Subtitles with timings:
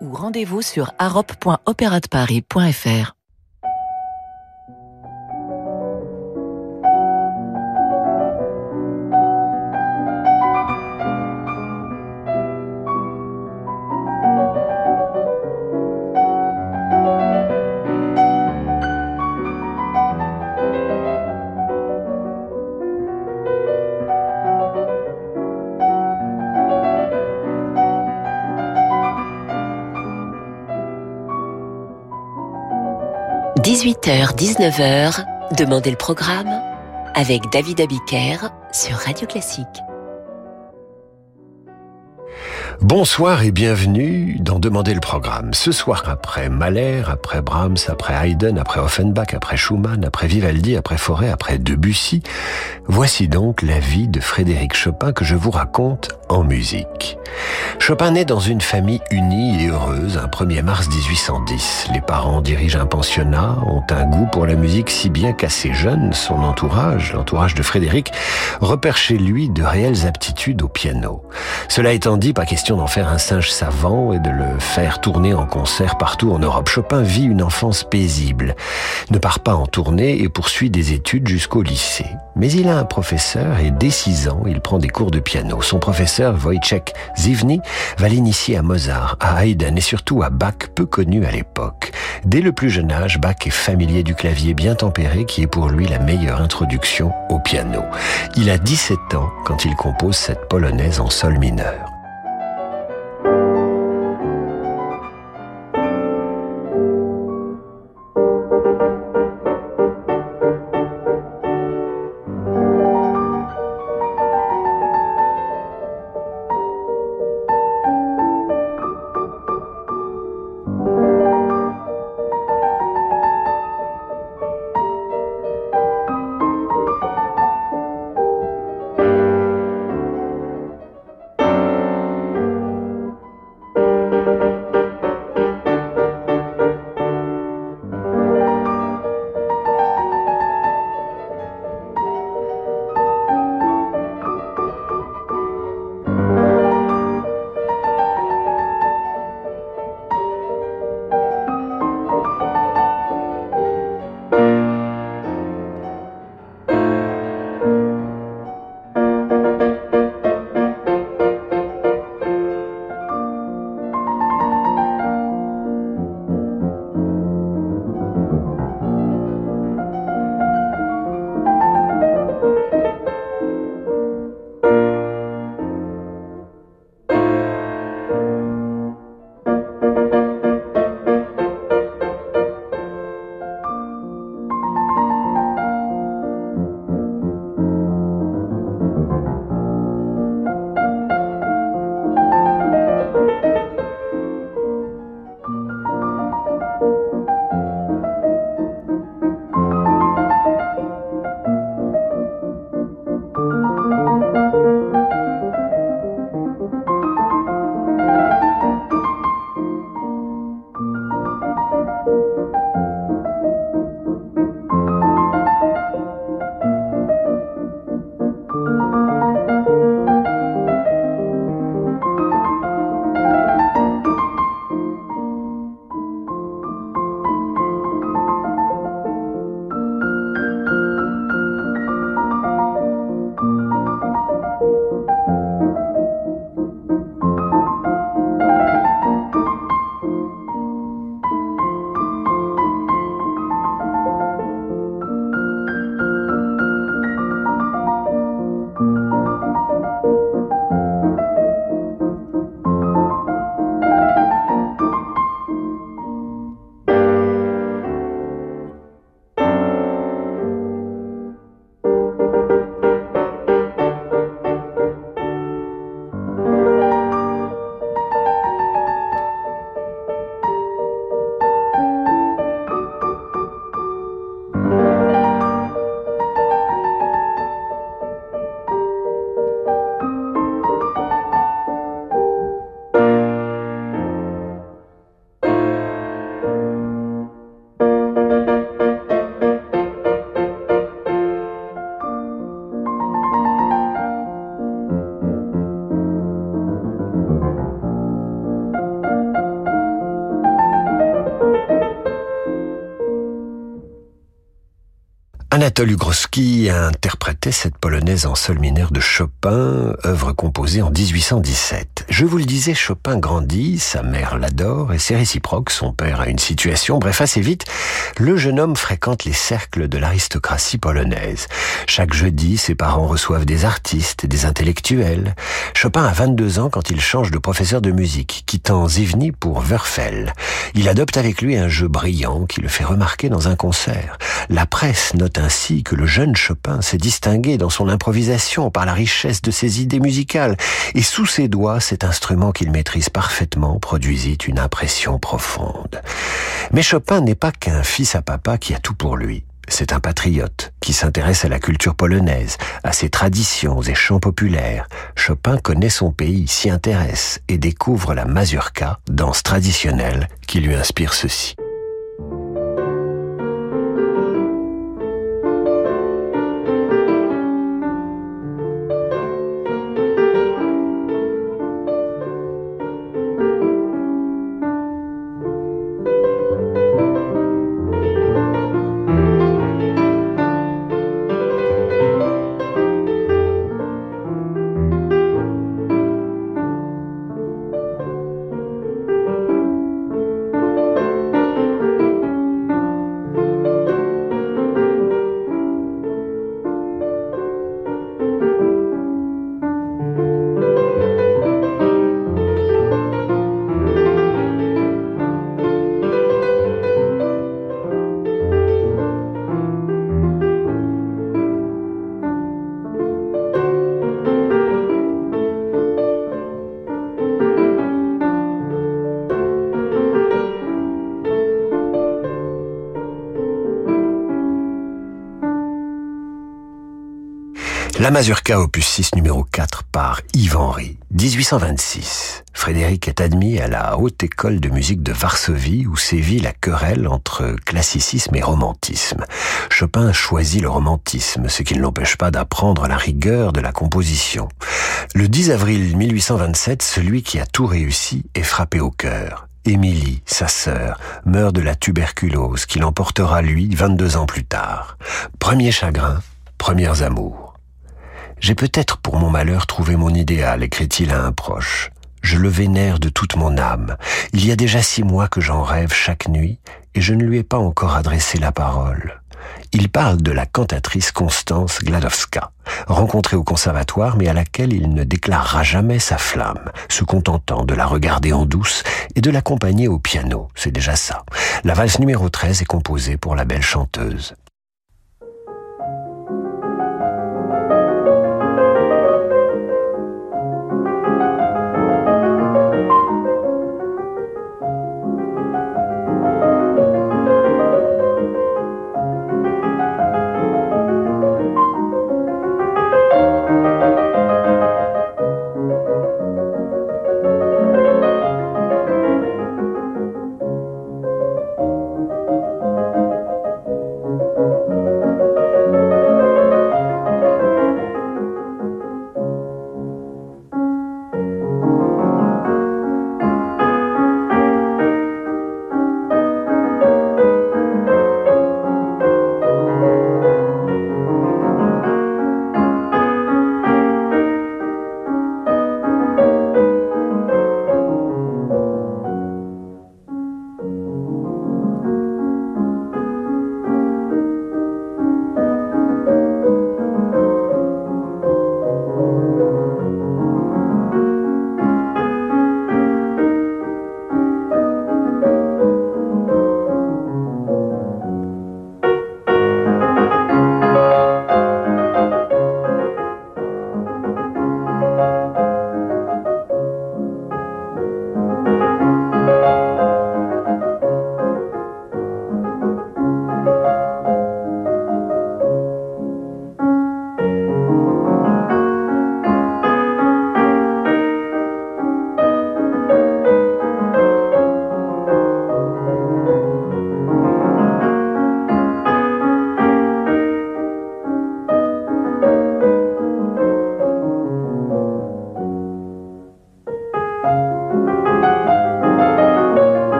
[0.00, 3.23] ou rendez-vous sur arop.opéradeparis.fr.
[33.84, 35.26] 18h-19h,
[35.58, 36.48] Demandez le programme
[37.14, 39.66] avec David Abiker sur Radio Classique.
[42.80, 45.52] Bonsoir et bienvenue dans Demander le programme.
[45.52, 50.96] Ce soir, après Mahler, après Brahms, après Haydn, après Offenbach, après Schumann, après Vivaldi, après
[50.96, 52.22] Forêt, après Debussy,
[52.86, 57.18] voici donc la vie de Frédéric Chopin que je vous raconte en musique.
[57.78, 61.88] Chopin naît dans une famille unie et heureuse un 1er mars 1810.
[61.92, 66.12] Les parents dirigent un pensionnat, ont un goût pour la musique si bien qu'assez jeune,
[66.12, 68.10] son entourage, l'entourage de Frédéric,
[68.60, 71.22] repère chez lui de réelles aptitudes au piano.
[71.68, 75.34] Cela étant dit, pas question d'en faire un singe savant et de le faire tourner
[75.34, 76.68] en concert partout en Europe.
[76.68, 78.56] Chopin vit une enfance paisible,
[79.10, 82.06] ne part pas en tournée et poursuit des études jusqu'au lycée.
[82.36, 85.62] Mais il a un professeur et dès 6 ans, il prend des cours de piano.
[85.62, 87.60] Son professeur, Wojciech Zivny,
[87.98, 91.92] va l'initier à Mozart, à Haydn et surtout à Bach, peu connu à l'époque.
[92.24, 95.68] Dès le plus jeune âge, Bach est familier du clavier bien tempéré qui est pour
[95.68, 97.82] lui la meilleure introduction au piano.
[98.36, 101.93] Il a 17 ans quand il compose cette polonaise en sol mineur.
[305.84, 305.98] Salut
[306.64, 312.06] Ugroski interprétait cette polonaise en sol mineur de Chopin, œuvre composée en 1817.
[312.08, 316.28] Je vous le disais, Chopin grandit, sa mère l'adore et c'est réciproque, son père a
[316.28, 316.98] une situation.
[316.98, 317.64] Bref, assez vite,
[318.18, 321.48] le jeune homme fréquente les cercles de l'aristocratie polonaise.
[321.86, 325.34] Chaque jeudi, ses parents reçoivent des artistes, des intellectuels.
[325.74, 330.32] Chopin a 22 ans quand il change de professeur de musique, quittant Zivny pour Wörfel.
[330.74, 334.18] Il adopte avec lui un jeu brillant qui le fait remarquer dans un concert.
[334.48, 338.92] La presse note ainsi que le jeune Chopin s'est distingué dans son improvisation par la
[338.92, 340.56] richesse de ses idées musicales,
[340.94, 346.00] et sous ses doigts, cet instrument qu'il maîtrise parfaitement produisit une impression profonde.
[346.72, 349.44] Mais Chopin n'est pas qu'un fils à papa qui a tout pour lui.
[349.68, 354.88] C'est un patriote qui s'intéresse à la culture polonaise, à ses traditions et chants populaires.
[355.16, 361.14] Chopin connaît son pays, s'y intéresse et découvre la mazurka, danse traditionnelle qui lui inspire
[361.14, 361.56] ceci.
[428.04, 432.44] La Mazurka opus 6 numéro 4 par Yves Henry, 1826.
[432.52, 437.08] Frédéric est admis à la Haute École de musique de Varsovie où sévit la querelle
[437.08, 439.24] entre classicisme et romantisme.
[439.70, 444.50] Chopin choisit le romantisme, ce qui ne l'empêche pas d'apprendre la rigueur de la composition.
[445.14, 449.48] Le 10 avril 1827, celui qui a tout réussi est frappé au cœur.
[449.64, 454.98] Émilie, sa sœur, meurt de la tuberculose qui l'emportera lui 22 ans plus tard.
[455.38, 456.20] Premier chagrin,
[456.58, 457.43] premiers amours.
[458.44, 461.90] J'ai peut-être pour mon malheur trouvé mon idéal, écrit-il à un proche.
[462.20, 463.96] Je le vénère de toute mon âme.
[464.34, 466.58] Il y a déjà six mois que j'en rêve chaque nuit,
[466.94, 469.22] et je ne lui ai pas encore adressé la parole.
[469.72, 472.50] Il parle de la cantatrice Constance Gladowska,
[472.86, 477.72] rencontrée au conservatoire mais à laquelle il ne déclarera jamais sa flamme, se contentant de
[477.72, 478.82] la regarder en douce
[479.14, 481.24] et de l'accompagner au piano, c'est déjà ça.
[481.64, 484.34] La valse numéro 13 est composée pour la belle chanteuse.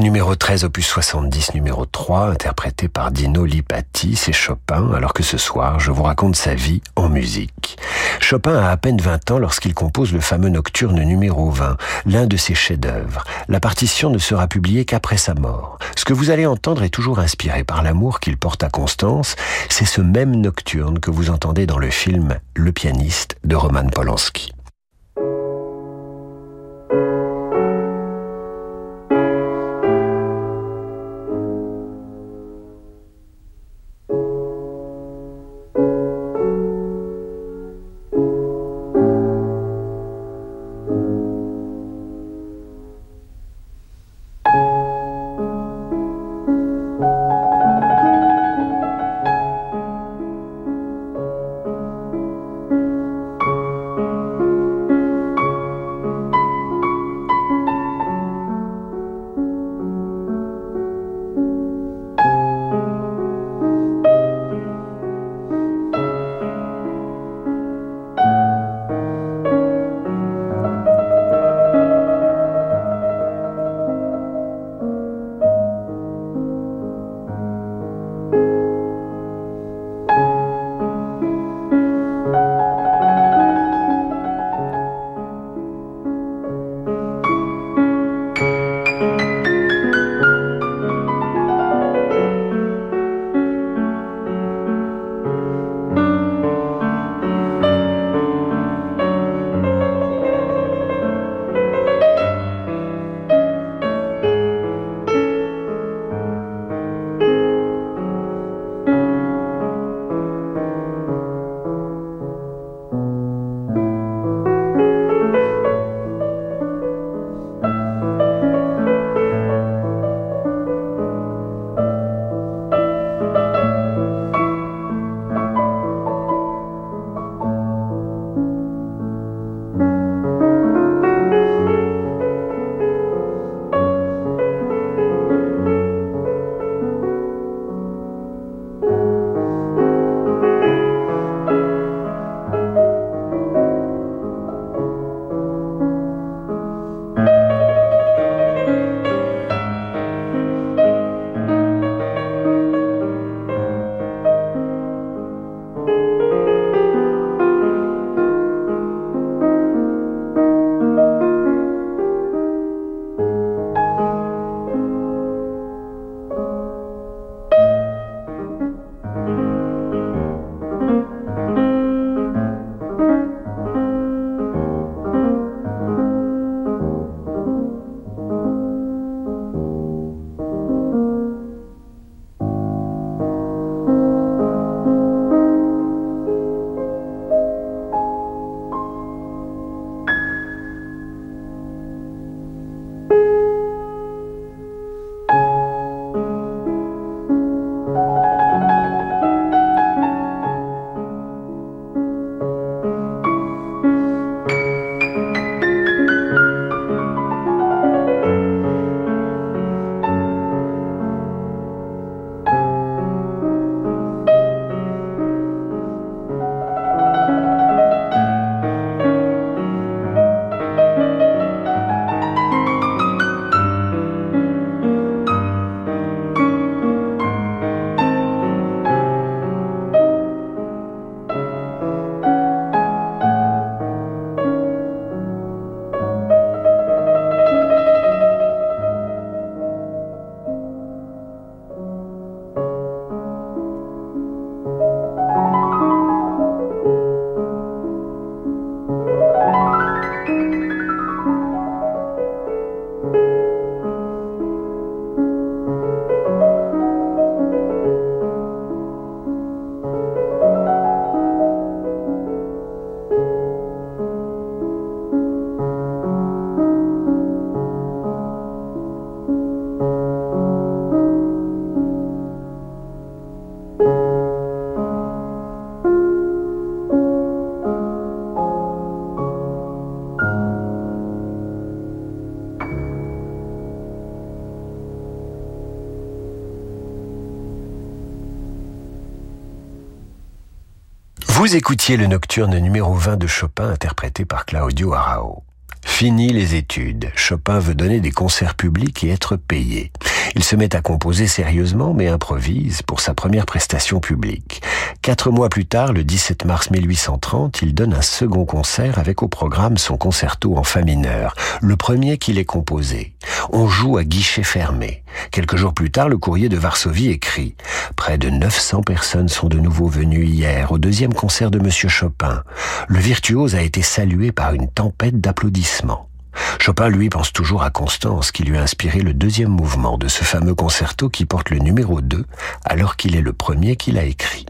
[0.00, 5.36] Numéro 13, opus 70, numéro 3, interprétée par Dino Lipati, c'est Chopin, alors que ce
[5.36, 7.76] soir, je vous raconte sa vie en musique.
[8.18, 11.76] Chopin a à peine 20 ans lorsqu'il compose le fameux nocturne numéro 20,
[12.06, 13.24] l'un de ses chefs-d'œuvre.
[13.48, 15.78] La partition ne sera publiée qu'après sa mort.
[15.96, 19.36] Ce que vous allez entendre est toujours inspiré par l'amour qu'il porte à Constance.
[19.68, 24.53] C'est ce même nocturne que vous entendez dans le film Le pianiste de Roman Polanski.
[291.44, 295.42] Vous écoutiez le nocturne numéro 20 de Chopin interprété par Claudio Arao.
[295.84, 297.12] Fini les études.
[297.16, 299.92] Chopin veut donner des concerts publics et être payé.
[300.34, 304.62] Il se met à composer sérieusement mais improvise pour sa première prestation publique.
[305.02, 309.28] Quatre mois plus tard, le 17 mars 1830, il donne un second concert avec au
[309.28, 313.14] programme son concerto en fa mineur, le premier qu'il ait composé.
[313.52, 315.04] On joue à guichet fermé.
[315.30, 317.54] Quelques jours plus tard, le courrier de Varsovie écrit
[317.96, 322.42] Près de 900 personnes sont de nouveau venues hier au deuxième concert de Monsieur Chopin.
[322.88, 326.08] Le virtuose a été salué par une tempête d'applaudissements.
[326.58, 330.24] Chopin, lui, pense toujours à Constance, qui lui a inspiré le deuxième mouvement de ce
[330.24, 332.24] fameux concerto qui porte le numéro 2,
[332.64, 334.46] alors qu'il est le premier qu'il a écrit.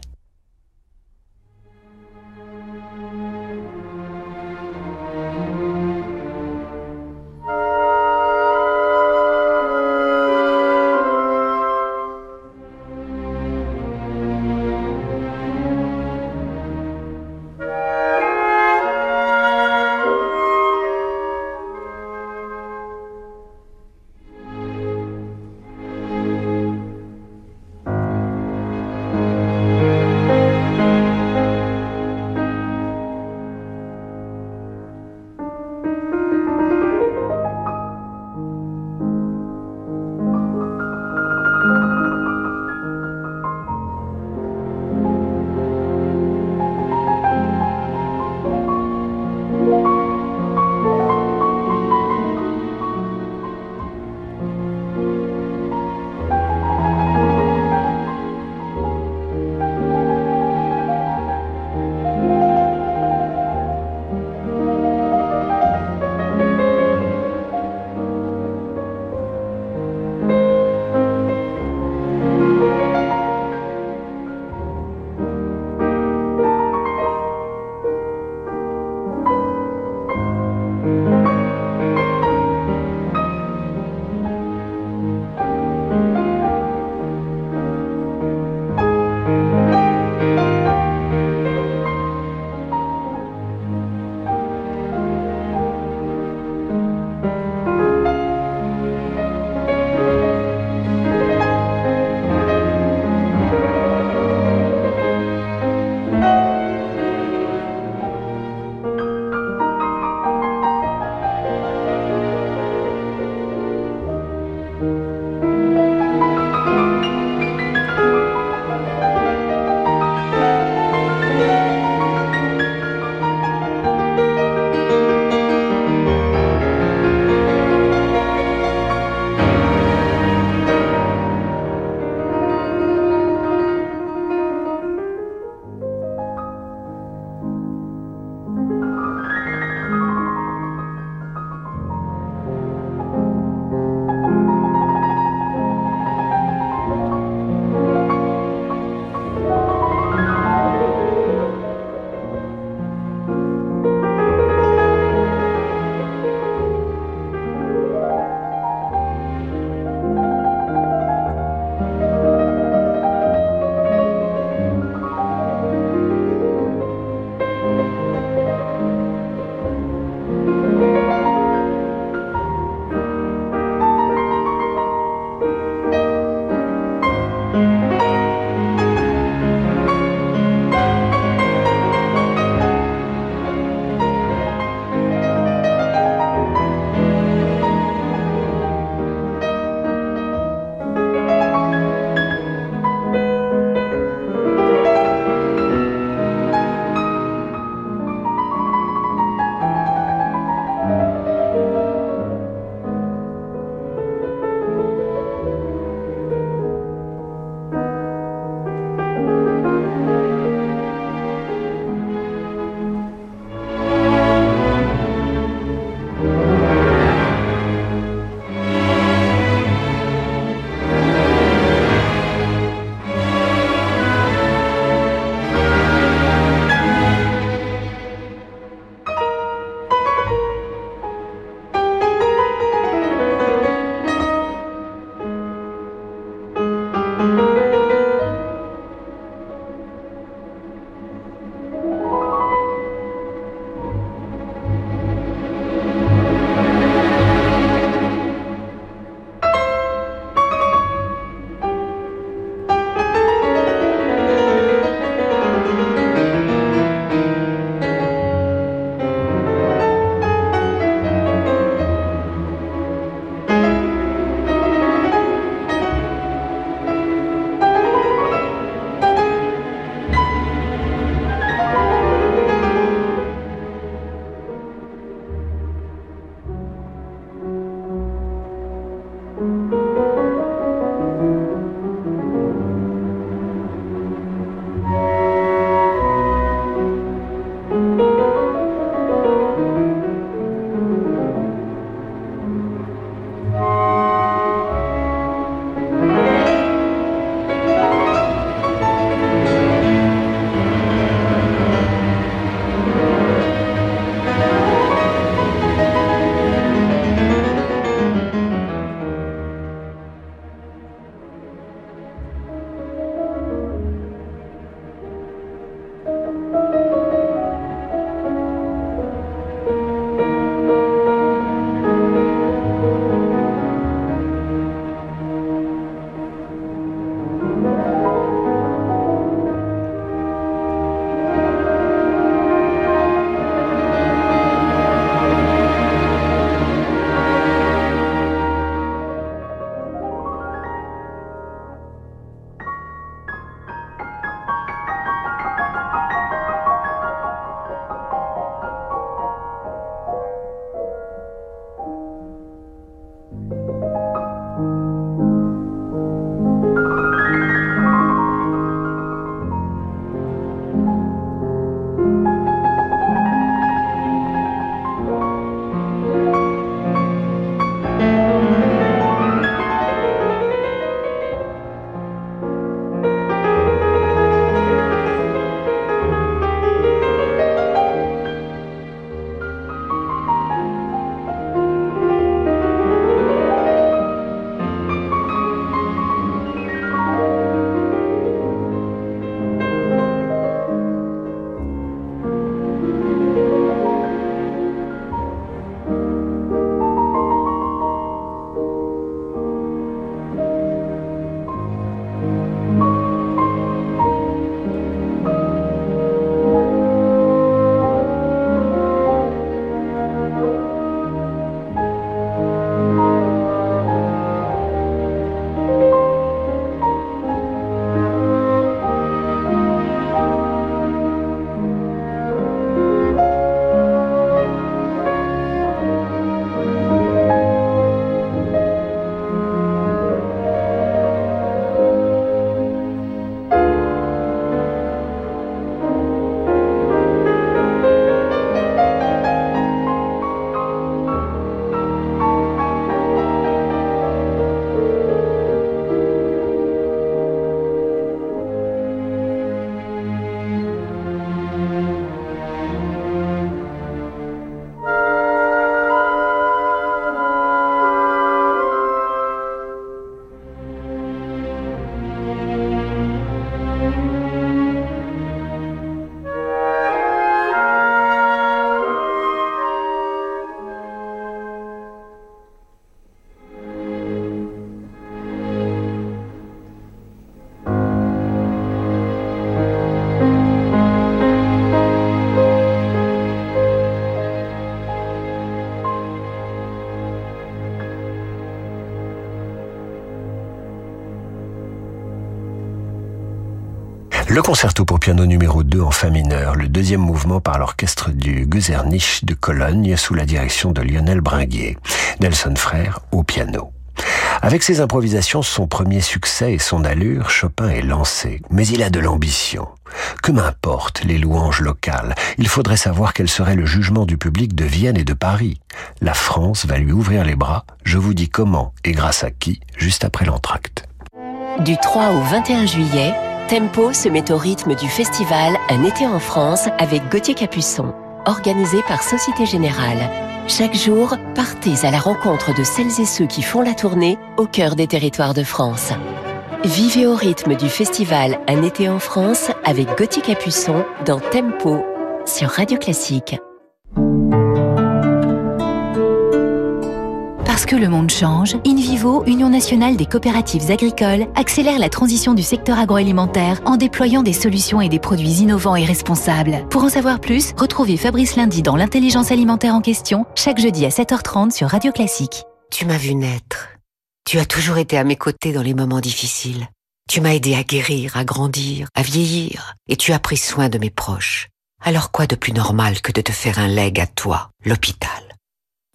[494.55, 499.25] Concerto pour piano numéro 2 en fa mineur, le deuxième mouvement par l'orchestre du Guzernich
[499.25, 501.77] de Cologne sous la direction de Lionel Bringuier.
[502.21, 503.73] Nelson Frère au piano.
[504.41, 508.41] Avec ses improvisations, son premier succès et son allure, Chopin est lancé.
[508.49, 509.67] Mais il a de l'ambition.
[510.23, 514.63] Que m'importe les louanges locales, il faudrait savoir quel serait le jugement du public de
[514.63, 515.59] Vienne et de Paris.
[515.99, 519.59] La France va lui ouvrir les bras, je vous dis comment et grâce à qui,
[519.75, 520.87] juste après l'entracte.
[521.59, 523.13] Du 3 au 21 juillet,
[523.47, 527.93] Tempo se met au rythme du festival Un été en France avec Gauthier Capuçon,
[528.25, 530.09] organisé par Société Générale.
[530.47, 534.47] Chaque jour, partez à la rencontre de celles et ceux qui font la tournée au
[534.47, 535.91] cœur des territoires de France.
[536.63, 541.85] Vivez au rythme du festival Un été en France avec Gauthier Capuçon dans Tempo
[542.25, 543.35] sur Radio Classique.
[547.55, 552.43] Parce que le monde change, InVivo, Union nationale des coopératives agricoles, accélère la transition du
[552.43, 556.67] secteur agroalimentaire en déployant des solutions et des produits innovants et responsables.
[556.69, 560.89] Pour en savoir plus, retrouvez Fabrice Lundi dans l'intelligence alimentaire en question, chaque jeudi à
[560.89, 562.43] 7h30 sur Radio Classique.
[562.73, 563.69] Tu m'as vu naître.
[564.25, 566.67] Tu as toujours été à mes côtés dans les moments difficiles.
[567.09, 570.77] Tu m'as aidé à guérir, à grandir, à vieillir, et tu as pris soin de
[570.77, 571.47] mes proches.
[571.81, 575.34] Alors quoi de plus normal que de te faire un leg à toi, l'hôpital?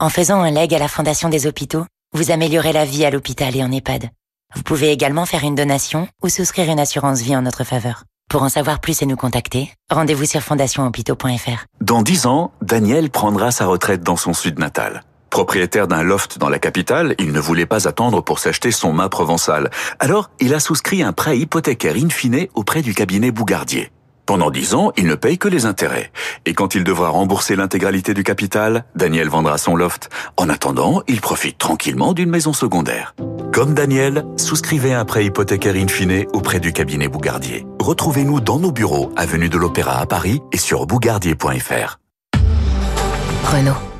[0.01, 3.55] En faisant un leg à la Fondation des hôpitaux, vous améliorez la vie à l'hôpital
[3.55, 4.09] et en EHPAD.
[4.55, 8.05] Vous pouvez également faire une donation ou souscrire une assurance vie en notre faveur.
[8.29, 11.67] Pour en savoir plus et nous contacter, rendez-vous sur fondationhôpitaux.fr.
[11.81, 15.05] Dans dix ans, Daniel prendra sa retraite dans son sud natal.
[15.29, 19.09] Propriétaire d'un loft dans la capitale, il ne voulait pas attendre pour s'acheter son mât
[19.09, 19.71] provençal.
[20.01, 23.93] Alors, il a souscrit un prêt hypothécaire in fine auprès du cabinet Bougardier.
[24.31, 26.13] Pendant dix ans, il ne paye que les intérêts.
[26.47, 30.09] Et quand il devra rembourser l'intégralité du capital, Daniel vendra son loft.
[30.37, 33.17] En attendant, il profite tranquillement d'une maison secondaire.
[33.53, 37.67] Comme Daniel, souscrivez un prêt hypothécaire in fine auprès du cabinet Bougardier.
[37.81, 41.99] Retrouvez-nous dans nos bureaux, avenue de l'Opéra à Paris et sur bougardier.fr.
[43.53, 44.00] Renault.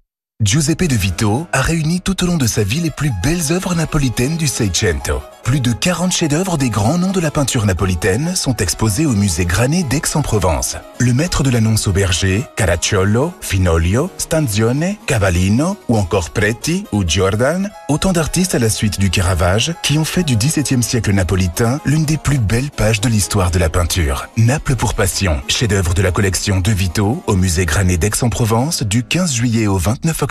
[0.43, 3.75] Giuseppe De Vito a réuni tout au long de sa vie les plus belles œuvres
[3.75, 5.21] napolitaines du Seicento.
[5.43, 9.45] Plus de 40 chefs-d'œuvre des grands noms de la peinture napolitaine sont exposés au musée
[9.45, 10.77] Granet d'Aix-en-Provence.
[10.99, 17.69] Le maître de l'annonce au berger, Caracciolo, Finolio, Stanzione, Cavallino ou encore Preti ou Giordan,
[17.89, 22.05] autant d'artistes à la suite du Caravage qui ont fait du XVIIe siècle napolitain l'une
[22.05, 24.27] des plus belles pages de l'histoire de la peinture.
[24.37, 29.33] Naples pour passion, chef-d'œuvre de la collection De Vito au musée Granet d'Aix-en-Provence du 15
[29.33, 30.30] juillet au 29 octobre.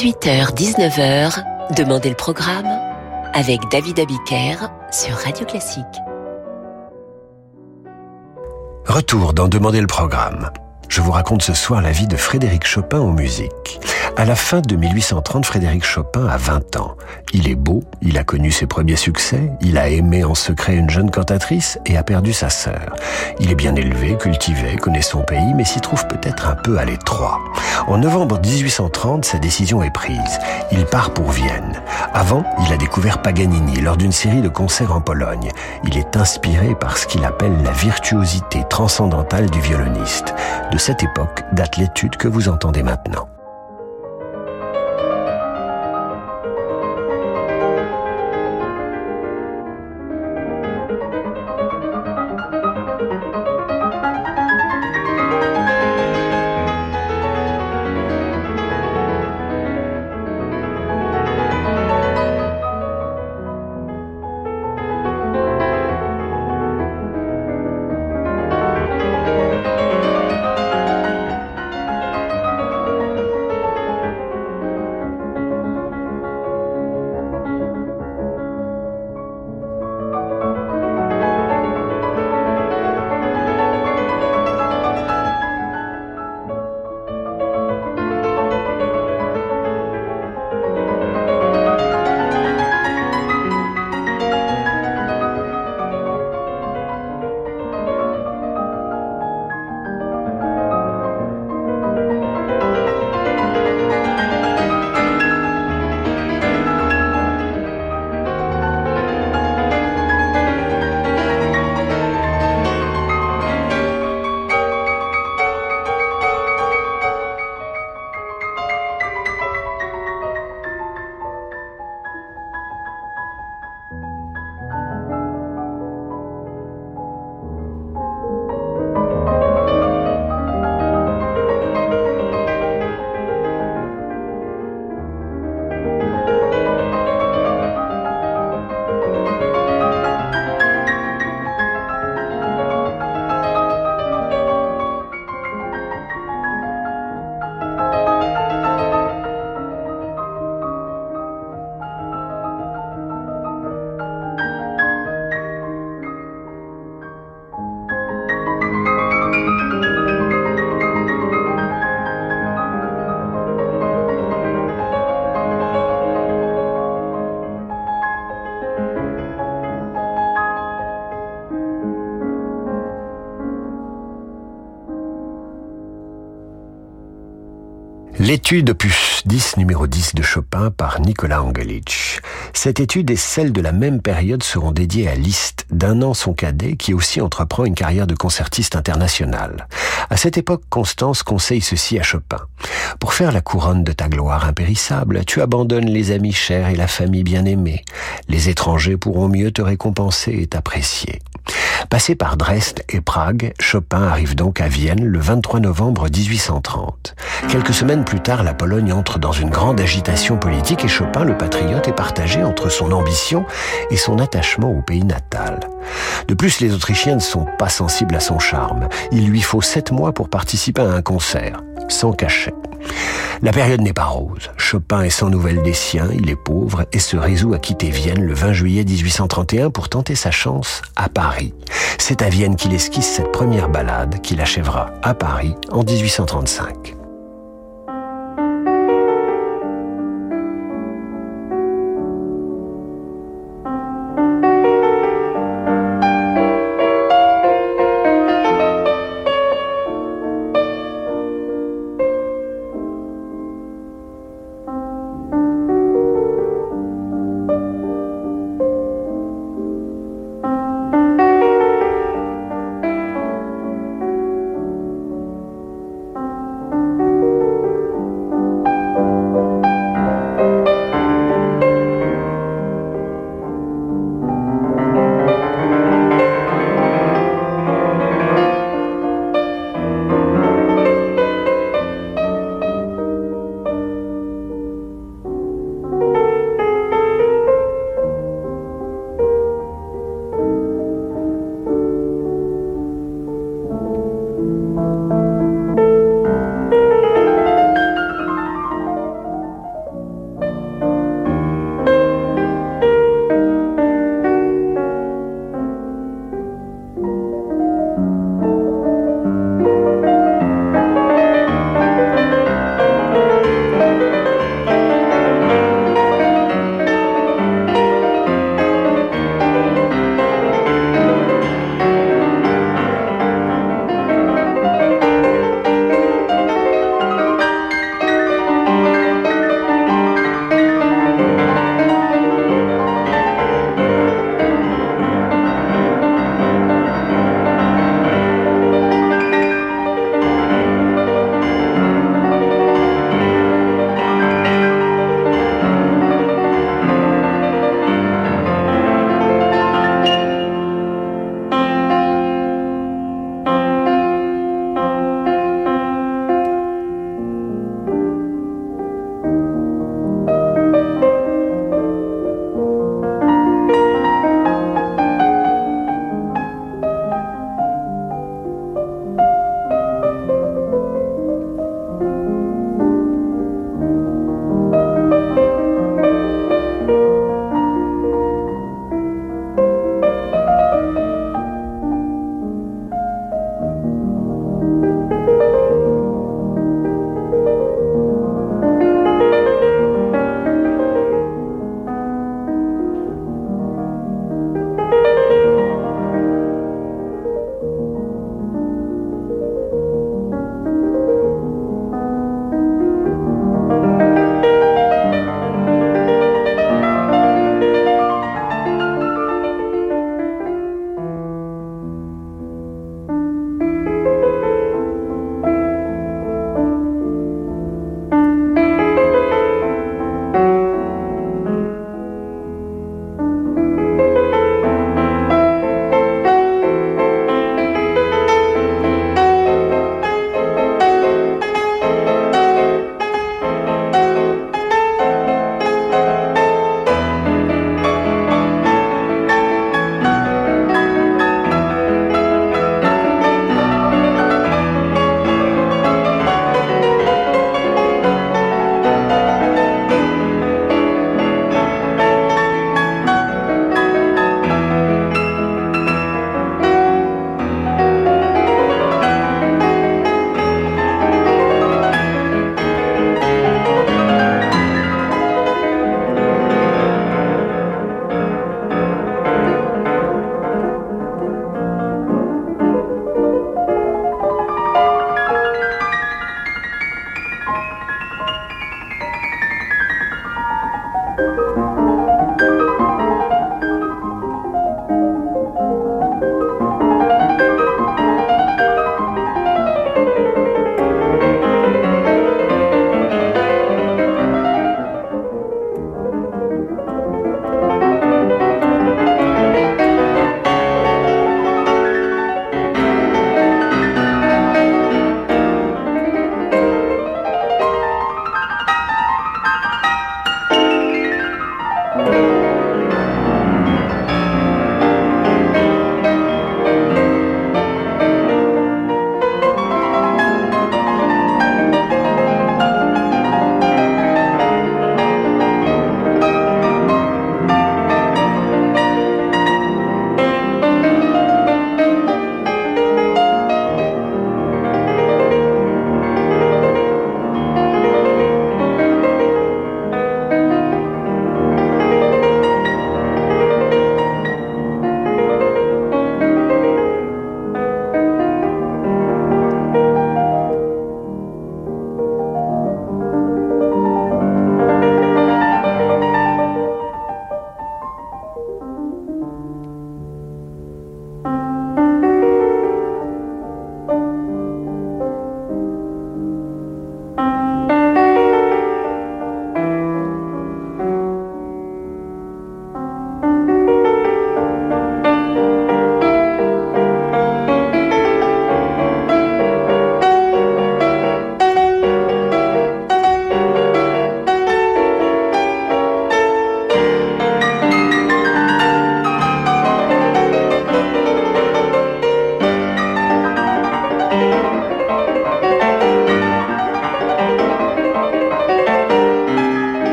[0.00, 1.44] 18h-19h,
[1.76, 2.70] Demandez le programme
[3.34, 4.56] avec David Abiker
[4.90, 5.84] sur Radio Classique.
[8.86, 10.48] Retour dans Demander le programme.
[10.88, 13.78] Je vous raconte ce soir la vie de Frédéric Chopin en musique.
[14.16, 16.96] À la fin de 1830, Frédéric Chopin a 20 ans.
[17.32, 20.90] Il est beau, il a connu ses premiers succès, il a aimé en secret une
[20.90, 22.96] jeune cantatrice et a perdu sa sœur.
[23.38, 26.84] Il est bien élevé, cultivé, connaît son pays, mais s'y trouve peut-être un peu à
[26.84, 27.38] l'étroit.
[27.86, 30.38] En novembre 1830, sa décision est prise.
[30.72, 31.80] Il part pour Vienne.
[32.12, 35.50] Avant, il a découvert Paganini lors d'une série de concerts en Pologne.
[35.84, 40.34] Il est inspiré par ce qu'il appelle la virtuosité transcendantale du violoniste.
[40.72, 43.28] De cette époque date l'étude que vous entendez maintenant.
[178.30, 182.20] L'étude opus 10 numéro 10 de Chopin par Nicolas Angelic.
[182.52, 186.32] Cette étude et celle de la même période seront dédiées à Liszt, d'un an son
[186.32, 189.66] cadet, qui aussi entreprend une carrière de concertiste international.
[190.10, 192.38] À cette époque, Constance conseille ceci à Chopin.
[193.00, 196.86] Pour faire la couronne de ta gloire impérissable, tu abandonnes les amis chers et la
[196.86, 197.84] famille bien-aimée.
[198.28, 201.18] Les étrangers pourront mieux te récompenser et t'apprécier.
[201.90, 207.16] Passé par Dresde et Prague, Chopin arrive donc à Vienne le 23 novembre 1830.
[207.48, 211.36] Quelques semaines plus tard, la Pologne entre dans une grande agitation politique et Chopin, le
[211.36, 213.44] patriote, est partagé entre son ambition
[213.90, 215.58] et son attachement au pays natal.
[216.28, 218.88] De plus, les Autrichiens ne sont pas sensibles à son charme.
[219.10, 222.54] Il lui faut sept mois pour participer à un concert, sans cachet.
[223.42, 224.50] La période n'est pas rose.
[224.58, 228.22] Chopin est sans nouvelles des siens, il est pauvre et se résout à quitter Vienne
[228.22, 231.54] le 20 juillet 1831 pour tenter sa chance à Paris.
[231.98, 236.99] C'est à Vienne qu'il esquisse cette première ballade qu'il achèvera à Paris en 1835.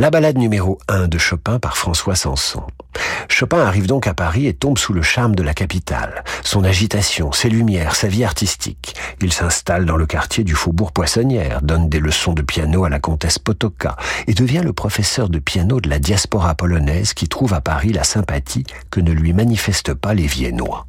[0.00, 2.62] La balade numéro 1 de Chopin par François Sanson.
[3.28, 6.24] Chopin arrive donc à Paris et tombe sous le charme de la capitale.
[6.42, 8.94] Son agitation, ses lumières, sa vie artistique.
[9.20, 12.98] Il s'installe dans le quartier du Faubourg Poissonnière, donne des leçons de piano à la
[12.98, 13.96] comtesse Potoka
[14.26, 18.04] et devient le professeur de piano de la diaspora polonaise qui trouve à Paris la
[18.04, 20.86] sympathie que ne lui manifestent pas les Viennois.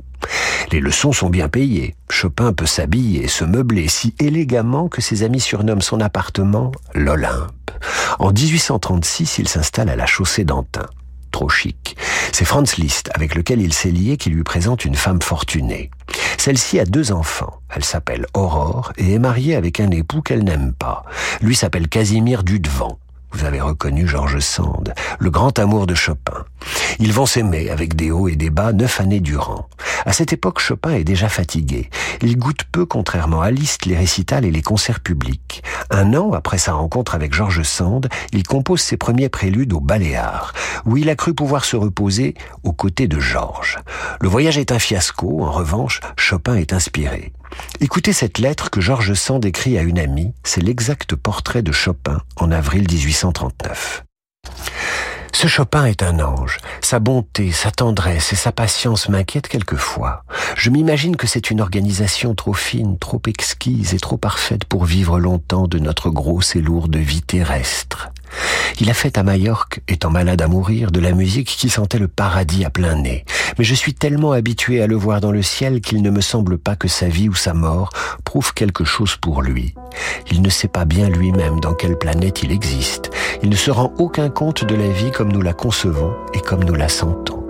[0.72, 1.96] Les leçons sont bien payées.
[2.10, 7.72] Chopin peut s'habiller et se meubler si élégamment que ses amis surnomment son appartement l'Olympe.
[8.20, 10.86] En 1836, il s'installe à la chaussée d'Antin.
[11.32, 11.96] Trop chic.
[12.34, 15.90] C'est Franz Liszt, avec lequel il s'est lié, qui lui présente une femme fortunée.
[16.38, 17.62] Celle-ci a deux enfants.
[17.70, 21.04] Elle s'appelle Aurore et est mariée avec un époux qu'elle n'aime pas.
[21.42, 23.00] Lui s'appelle Casimir Dudevant.
[23.32, 26.46] Vous avez reconnu Georges Sand, le grand amour de Chopin.
[27.00, 29.70] Ils vont s'aimer avec des hauts et des bas neuf années durant.
[30.06, 31.90] À cette époque, Chopin est déjà fatigué.
[32.22, 35.64] Il goûte peu, contrairement à Liszt, les récitals et les concerts publics.
[35.90, 40.54] Un an après sa rencontre avec Georges Sand, il compose ses premiers préludes au Baléares,
[40.86, 43.78] où il a cru pouvoir se reposer aux côtés de Georges.
[44.20, 47.32] Le voyage est un fiasco, en revanche, Chopin est inspiré.
[47.80, 52.22] Écoutez cette lettre que Georges Sand écrit à une amie, c'est l'exact portrait de Chopin
[52.36, 54.04] en avril 1839.
[55.34, 56.60] Ce Chopin est un ange.
[56.82, 60.24] Sa bonté, sa tendresse et sa patience m'inquiètent quelquefois.
[60.56, 65.20] Je m'imagine que c'est une organisation trop fine, trop exquise et trop parfaite pour vivre
[65.20, 68.12] longtemps de notre grosse et lourde vie terrestre.
[68.80, 72.08] Il a fait à Majorque, étant malade à mourir, de la musique qui sentait le
[72.08, 73.26] paradis à plein nez.
[73.58, 76.58] Mais je suis tellement habitué à le voir dans le ciel qu'il ne me semble
[76.58, 77.90] pas que sa vie ou sa mort
[78.24, 79.76] prouve quelque chose pour lui.
[80.32, 83.12] Il ne sait pas bien lui-même dans quelle planète il existe.
[83.44, 86.64] Il ne se rend aucun compte de la vie comme nous la concevons et comme
[86.64, 87.41] nous la sentons.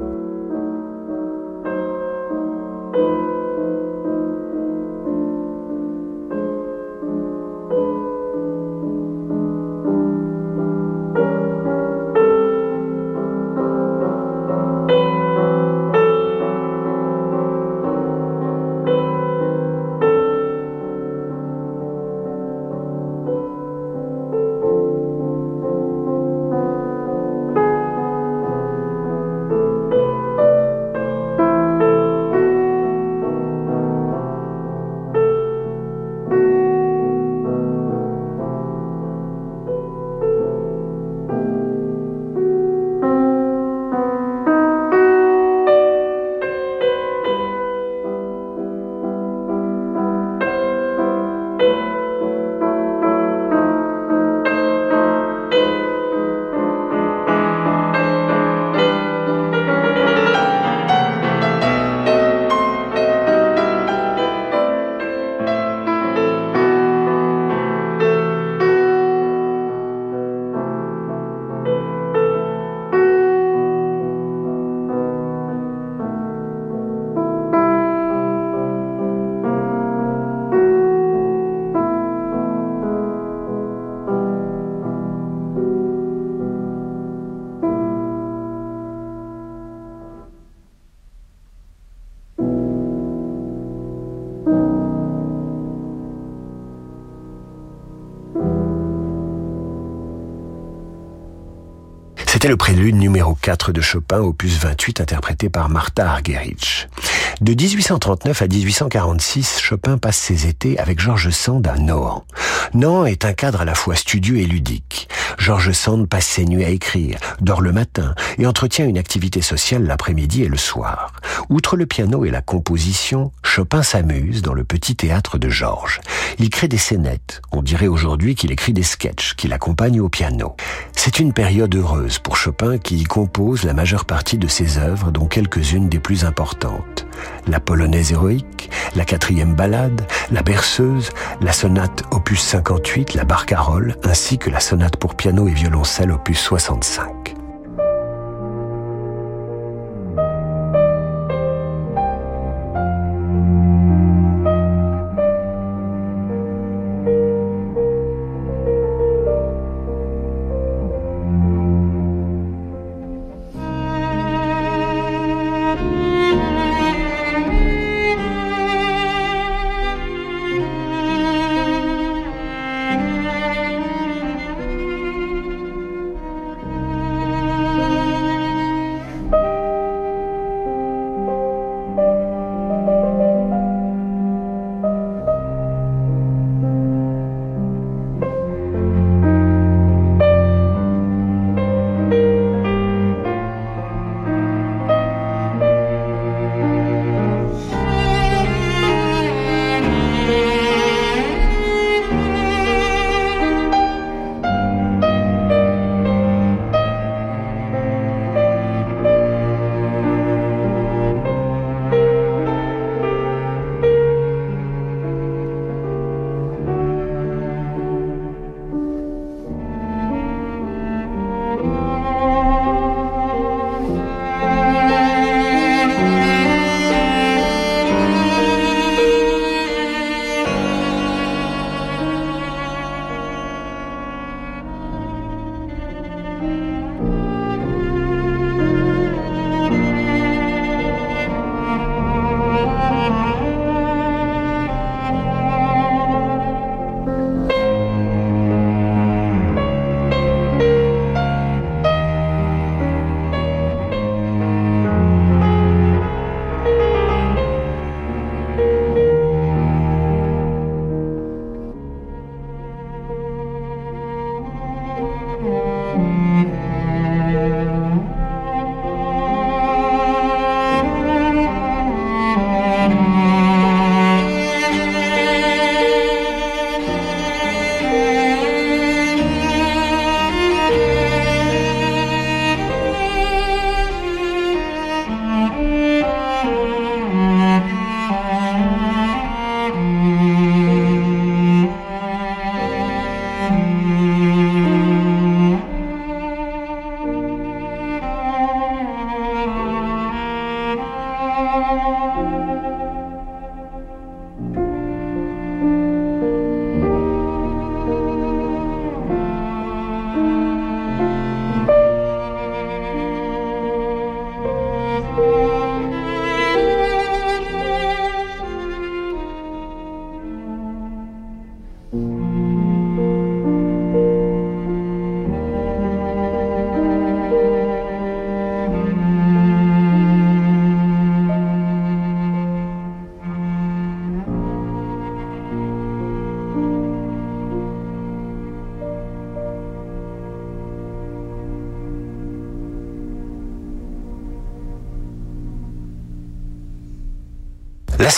[102.41, 106.87] C'était le prélude numéro 4 de Chopin, opus 28, interprété par Martha Argerich.
[107.39, 112.25] De 1839 à 1846, Chopin passe ses étés avec Georges Sand à Nohant.
[112.73, 115.07] Nohant est un cadre à la fois studieux et ludique.
[115.41, 119.85] Georges Sand passe ses nuits à écrire, dort le matin et entretient une activité sociale
[119.85, 121.13] l'après-midi et le soir.
[121.49, 125.99] Outre le piano et la composition, Chopin s'amuse dans le petit théâtre de Georges.
[126.37, 127.41] Il crée des scénettes.
[127.51, 130.55] On dirait aujourd'hui qu'il écrit des sketchs qui l'accompagnent au piano.
[130.95, 135.09] C'est une période heureuse pour Chopin qui y compose la majeure partie de ses œuvres,
[135.09, 137.07] dont quelques-unes des plus importantes.
[137.47, 141.09] La polonaise héroïque, la quatrième ballade, la berceuse,
[141.41, 146.39] la sonate opus 58, la barcarolle, ainsi que la sonate pour piano et violoncelle opus
[146.39, 147.40] 65.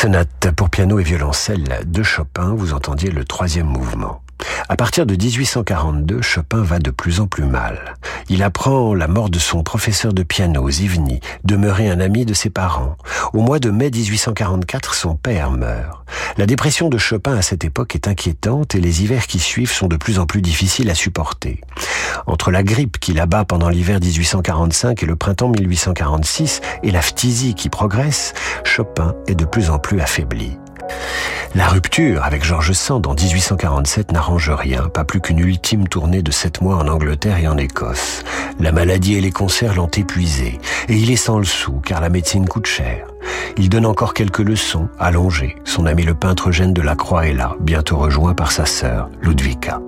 [0.03, 4.21] Sonate pour piano et violoncelle de Chopin, vous entendiez le troisième mouvement.
[4.67, 7.95] À partir de 1842, Chopin va de plus en plus mal.
[8.27, 12.49] Il apprend la mort de son professeur de piano, Zivny, demeuré un ami de ses
[12.49, 12.97] parents.
[13.31, 16.03] Au mois de mai 1844, son père meurt.
[16.35, 19.87] La dépression de Chopin à cette époque est inquiétante et les hivers qui suivent sont
[19.87, 21.61] de plus en plus difficiles à supporter.
[22.25, 27.53] Entre la grippe qui l'abat pendant l'hiver 1845 et le printemps 1846 et la phtisie
[27.53, 30.57] qui progresse, Chopin est de plus en plus affaibli.
[31.53, 36.31] La rupture avec Georges Sand en 1847 n'arrange rien, pas plus qu'une ultime tournée de
[36.31, 38.23] sept mois en Angleterre et en Écosse.
[38.59, 40.59] La maladie et les concerts l'ont épuisé,
[40.89, 43.12] et il est sans le sou, car la médecine coûte cher.
[43.57, 45.55] Il donne encore quelques leçons, allongé.
[45.63, 49.09] Son ami le peintre Eugène de la Croix est là, bientôt rejoint par sa sœur,
[49.21, 49.79] Ludwika.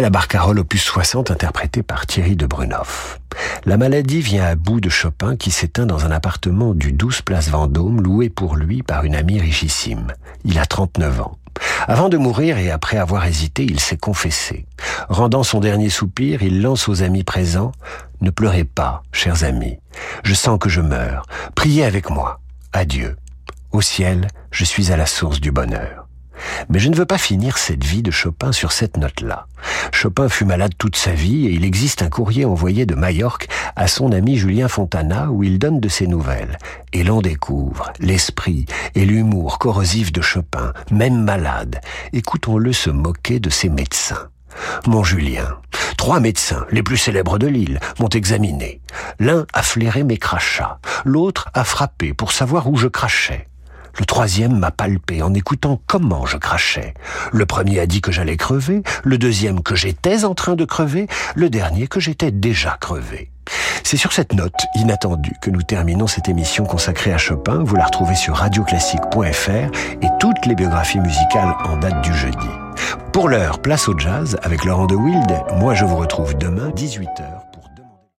[0.00, 3.20] La barcarolle opus 60 interprétée par Thierry de Brunoff.
[3.66, 7.50] La maladie vient à bout de Chopin qui s'éteint dans un appartement du 12 place
[7.50, 10.14] Vendôme loué pour lui par une amie richissime.
[10.42, 11.36] Il a 39 ans.
[11.86, 14.64] Avant de mourir et après avoir hésité, il s'est confessé.
[15.10, 17.72] Rendant son dernier soupir, il lance aux amis présents
[18.22, 19.76] Ne pleurez pas, chers amis.
[20.24, 21.26] Je sens que je meurs.
[21.54, 22.40] Priez avec moi.
[22.72, 23.16] Adieu.
[23.70, 25.99] Au ciel, je suis à la source du bonheur.
[26.68, 29.46] Mais je ne veux pas finir cette vie de Chopin sur cette note-là.
[29.92, 33.86] Chopin fut malade toute sa vie et il existe un courrier envoyé de Majorque à
[33.86, 36.58] son ami Julien Fontana où il donne de ses nouvelles.
[36.92, 41.80] Et l'on découvre l'esprit et l'humour corrosif de Chopin, même malade.
[42.12, 44.28] Écoutons-le se moquer de ses médecins.
[44.86, 45.58] Mon Julien,
[45.96, 48.80] trois médecins, les plus célèbres de l'île, m'ont examiné.
[49.18, 53.46] L'un a flairé mes crachats, l'autre a frappé pour savoir où je crachais.
[53.98, 56.94] Le troisième m'a palpé en écoutant comment je crachais.
[57.32, 61.06] Le premier a dit que j'allais crever, le deuxième que j'étais en train de crever,
[61.34, 63.30] le dernier que j'étais déjà crevé.
[63.82, 67.62] C'est sur cette note inattendue que nous terminons cette émission consacrée à Chopin.
[67.64, 69.50] Vous la retrouvez sur radioclassique.fr
[70.02, 72.48] et toutes les biographies musicales en date du jeudi.
[73.12, 75.32] Pour l'heure, place au jazz avec Laurent de Wild.
[75.56, 77.39] Moi, je vous retrouve demain, 18h.